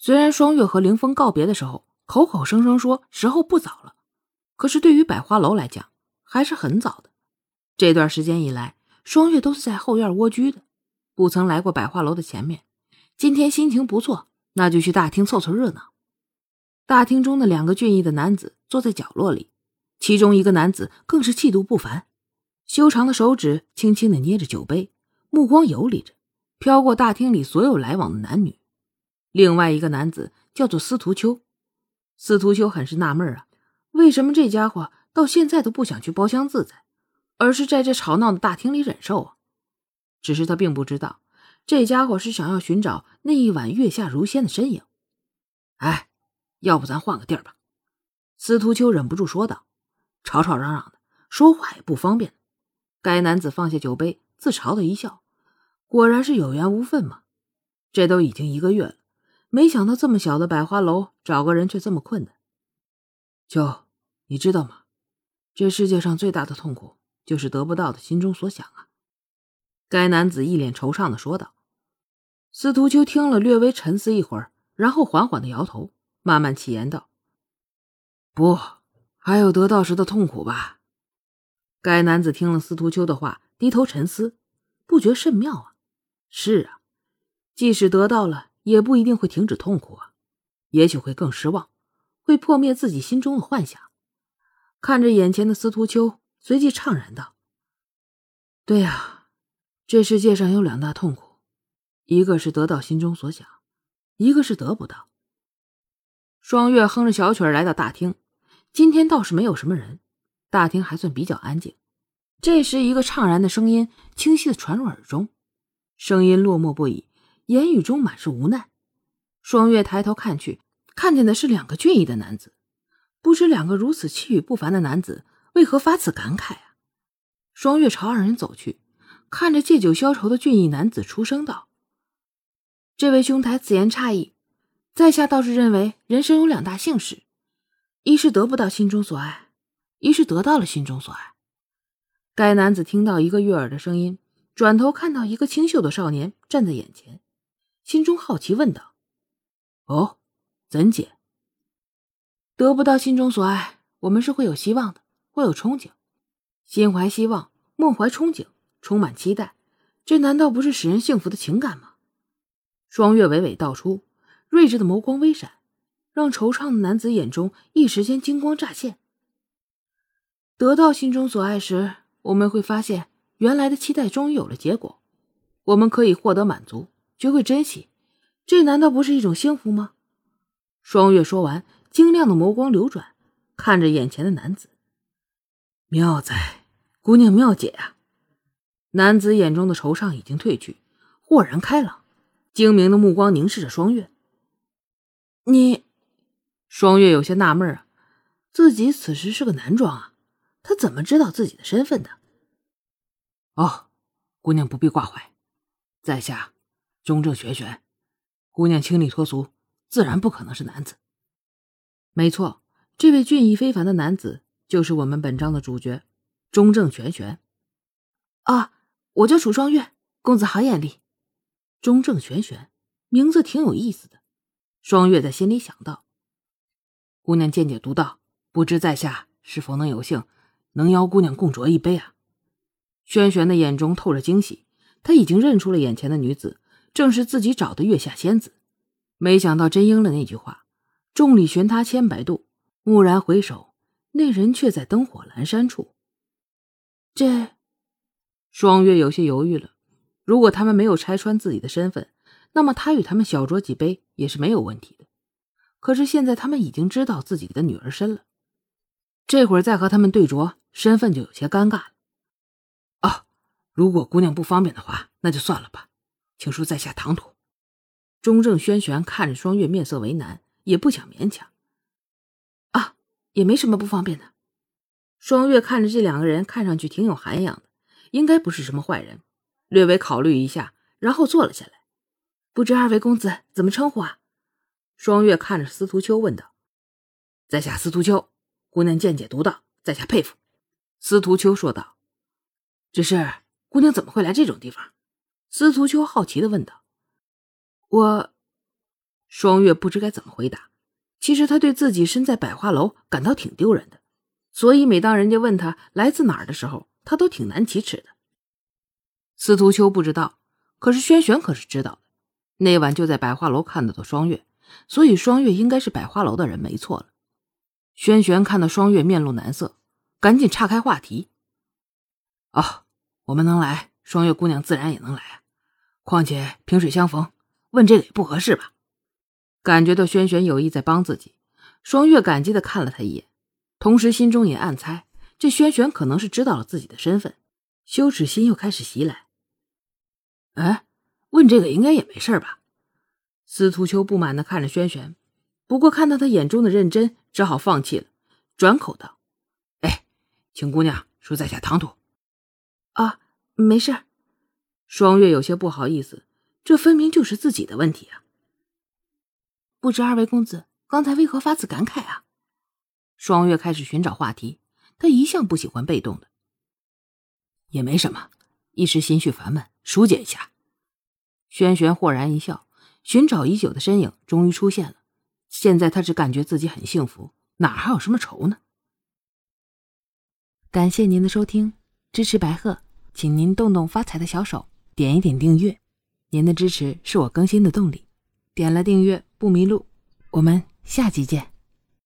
[0.00, 3.94] 虽然双月和凌风告别的时候口口声声说时候不早了，
[4.56, 5.86] 可是对于百花楼来讲
[6.22, 7.10] 还是很早的。
[7.76, 10.62] 这段时间以来，双月都是在后院蜗居的，
[11.16, 12.62] 不曾来过百花楼的前面。
[13.16, 15.90] 今天心情不错，那就去大厅凑凑热闹。
[16.86, 19.50] 大厅中的两个俊逸的男子坐在角落里，
[19.98, 22.06] 其中一个男子更是气度不凡，
[22.64, 24.92] 修长的手指轻轻的捏着酒杯，
[25.28, 26.14] 目光游离着，
[26.60, 28.57] 飘过大厅里所有来往的男女。
[29.38, 31.42] 另外一个男子叫做司徒秋，
[32.16, 33.46] 司徒秋很是纳闷啊，
[33.92, 36.82] 为什么这家伙到现在都不想去包厢自在，
[37.36, 39.34] 而是在这吵闹的大厅里忍受啊？
[40.20, 41.20] 只是他并不知道，
[41.64, 44.82] 这家伙是想要寻找那一晚月下如仙的身影。
[45.76, 46.08] 哎，
[46.58, 47.54] 要不咱换个地儿吧？
[48.38, 49.66] 司徒秋忍不住说道。
[50.24, 50.98] 吵吵嚷嚷的，
[51.30, 52.34] 说话也不方便。
[53.00, 55.22] 该男子放下酒杯，自嘲的一笑，
[55.86, 57.22] 果然是有缘无分嘛。
[57.92, 58.96] 这都已经一个月了。
[59.50, 62.34] 没想到这么小的百花楼，找个人却这么困难。
[63.48, 63.86] 秋，
[64.26, 64.82] 你知道吗？
[65.54, 68.88] 这世界上最大的痛苦，就是得不到的心中所想啊。
[69.88, 71.54] 该男子一脸惆怅的说道。
[72.52, 77.08] 司徒秋听了，略微沉思一会儿，然后缓缓的摇头，慢慢起言道
[78.34, 78.58] ：“不，
[79.16, 80.80] 还有得到时的痛苦吧。”
[81.80, 84.36] 该男子听了司徒秋的话，低头沉思，
[84.86, 85.74] 不觉甚妙啊。
[86.28, 86.80] 是啊，
[87.54, 88.50] 即使得到了。
[88.68, 90.12] 也不一定会停止痛苦啊，
[90.70, 91.70] 也许会更失望，
[92.22, 93.80] 会破灭自己心中的幻想。
[94.80, 97.34] 看着眼前的司徒秋，随即怅然道
[98.66, 99.28] ：“对呀，
[99.86, 101.38] 这世界上有两大痛苦，
[102.04, 103.46] 一个是得到心中所想，
[104.18, 105.08] 一个是得不到。”
[106.40, 108.14] 双月哼着小曲来到大厅，
[108.72, 110.00] 今天倒是没有什么人，
[110.50, 111.74] 大厅还算比较安静。
[112.40, 115.30] 这时，一个怅然的声音清晰的传入耳中，
[115.96, 117.07] 声音落寞不已。
[117.48, 118.68] 言语中满是无奈。
[119.40, 120.60] 双月抬头看去，
[120.94, 122.52] 看见的是两个俊逸的男子。
[123.22, 125.24] 不知两个如此气宇不凡的男子
[125.54, 126.76] 为何发此感慨啊？
[127.54, 128.80] 双月朝二人走去，
[129.30, 131.68] 看着借酒消愁的俊逸男子，出声道
[132.98, 134.34] ：“这位兄台，此言差矣。
[134.94, 137.22] 在下倒是认为，人生有两大幸事：
[138.02, 139.48] 一是得不到心中所爱，
[140.00, 141.32] 一是得到了心中所爱。”
[142.36, 144.18] 该男子听到一个悦耳的声音，
[144.54, 147.20] 转头看到一个清秀的少年站在眼前。
[147.88, 148.92] 心中好奇，问道
[149.88, 150.18] ：“哦，
[150.68, 151.12] 怎解？
[152.54, 155.00] 得不到心中所爱，我们是会有希望的，
[155.30, 155.92] 会有憧憬。
[156.66, 158.48] 心怀希望，梦怀憧憬，
[158.82, 159.54] 充满期待，
[160.04, 161.94] 这难道不是使人幸福的情感吗？”
[162.90, 164.04] 双月娓娓道出，
[164.50, 165.52] 睿智的眸光微闪，
[166.12, 168.98] 让惆怅的男子眼中一时间金光乍现。
[170.58, 175.00] 得到心中所爱时，我们会发现，原来的期待终于有了结果，
[175.64, 176.88] 我们可以获得满足。
[177.18, 177.88] 学会珍惜，
[178.46, 179.94] 这难道不是一种幸福吗？
[180.82, 183.16] 双月说完，晶亮的眸光流转，
[183.56, 184.70] 看着眼前的男子。
[185.88, 186.64] 妙哉，
[187.02, 187.96] 姑娘妙解啊！
[188.92, 190.78] 男子眼中的惆怅已经褪去，
[191.20, 192.04] 豁然开朗，
[192.54, 194.10] 精明的目光凝视着双月。
[195.44, 195.84] 你，
[196.68, 197.86] 双月有些纳闷啊，
[198.52, 200.14] 自己此时是个男装啊，
[200.62, 202.10] 他怎么知道自己的身份的？
[203.54, 203.88] 哦，
[204.40, 205.32] 姑娘不必挂怀，
[206.00, 206.52] 在下。
[207.08, 207.82] 中正玄玄，
[208.52, 209.48] 姑娘清丽脱俗，
[209.88, 210.96] 自然不可能是男子。
[212.12, 212.62] 没错，
[212.98, 216.02] 这位俊逸非凡的男子就是我们本章的主角，
[216.50, 217.40] 中正玄玄。
[218.42, 218.74] 啊，
[219.14, 221.00] 我叫楚双月，公子好眼力。
[221.80, 222.70] 中正玄玄，
[223.08, 224.18] 名字挺有意思的。
[224.82, 226.04] 双月在心里想到。
[227.22, 228.20] 姑娘见解独到，
[228.52, 230.24] 不知在下是否能有幸
[230.72, 232.12] 能邀姑娘共酌一杯啊？
[233.06, 234.66] 轩轩的眼中透着惊喜，
[235.02, 236.57] 他已经认出了眼前的女子。
[236.92, 238.54] 正是自己找的月下仙子，
[239.18, 240.66] 没想到真应了那句话
[241.14, 242.46] ：“众里寻他千百度，
[242.84, 243.74] 蓦然回首，
[244.12, 245.94] 那人却在灯火阑珊处。”
[247.14, 247.56] 这，
[248.50, 249.70] 双月有些犹豫了。
[250.24, 252.12] 如果他们没有拆穿自己的身份，
[252.52, 255.06] 那么他与他们小酌几杯也是没有问题的。
[255.80, 258.24] 可是现在他们已经知道自己的女儿身了，
[259.26, 261.92] 这会儿再和他们对酌，身份就有些尴尬了。
[263.00, 263.26] 啊，
[263.72, 265.87] 如果姑娘不方便的话，那就算了吧。
[266.38, 267.34] 请恕在下唐突。
[268.22, 271.48] 中正轩玄看着双月，面色为难，也不想勉强。
[272.70, 272.94] 啊，
[273.32, 274.32] 也没什么不方便的。
[275.18, 277.62] 双月看着这两个人，看上去挺有涵养的，
[278.12, 279.20] 应该不是什么坏人。
[279.68, 281.82] 略微考虑一下，然后坐了下来。
[282.52, 284.18] 不知二位公子怎么称呼啊？
[284.96, 286.54] 双月看着司徒秋问道。
[287.46, 288.30] 在下司徒秋，
[288.70, 290.36] 姑娘见解独到，在下佩服。
[291.00, 291.96] 司徒秋说道。
[292.90, 293.34] 只是
[293.68, 294.92] 姑娘怎么会来这种地方？
[295.50, 296.82] 司徒秋好奇的问道
[297.88, 298.34] ：“我。”
[299.28, 300.70] 双月不知该怎么回答。
[301.20, 304.00] 其实他对自己身在百花楼感到挺丢人的，
[304.52, 308.04] 所以每当人家问他来自哪儿的时候，他都挺难启齿的。
[309.36, 310.38] 司徒秋不知道，
[310.78, 311.98] 可是轩轩可是知道的。
[312.58, 314.46] 那晚就在百花楼看到的双月，
[314.86, 317.08] 所以双月应该是百花楼的人，没错了。
[317.94, 319.76] 轩轩看到双月面露难色，
[320.20, 321.28] 赶紧岔开话题
[322.52, 322.84] ：“哦，
[323.26, 325.42] 我们能来，双月姑娘自然也能来。
[326.02, 327.30] 况且萍水相逢，
[327.72, 328.72] 问这个也不合适吧？”
[329.62, 331.34] 感觉到轩轩有意在帮自己，
[331.82, 333.26] 双月感激的看了他一眼，
[333.78, 335.04] 同时心中也暗猜，
[335.38, 337.34] 这轩轩可能是知道了自己的身份，
[337.84, 339.26] 羞耻心又开始袭来。
[340.54, 340.86] 哎，
[341.28, 342.60] 问这个应该也没事吧？
[343.44, 345.14] 司徒秋不满的看着轩轩。
[345.66, 348.06] 不过看到他眼中的认真，只好放弃了，
[348.56, 349.18] 转口道
[349.82, 350.04] ：“哎，
[350.54, 351.90] 请姑娘恕在下唐突。”
[352.94, 353.20] 啊，
[353.64, 354.04] 没事。
[354.86, 356.26] 双月有些不好意思，
[356.62, 358.24] 这分明就是自己的问题啊。
[359.80, 362.24] 不知二位公子刚才为何发此感慨啊？
[363.16, 364.60] 双月开始寻找话题，
[364.96, 366.28] 他一向不喜欢被动的。
[367.70, 368.30] 也没什么，
[368.72, 370.52] 一时心绪烦闷，疏解一下。
[371.48, 372.66] 轩轩豁然一笑，
[373.02, 374.96] 寻找已久的身影终于出现了。
[375.48, 378.58] 现在他只感觉自己很幸福，哪还有什么愁呢？
[380.70, 381.72] 感谢您的收听，
[382.12, 382.82] 支持白鹤，
[383.14, 385.78] 请您动动发财的小手，点一点订阅，
[386.30, 388.04] 您的支持是我更新的动力。
[388.54, 389.86] 点了订阅不迷路，
[390.30, 391.57] 我们下集见。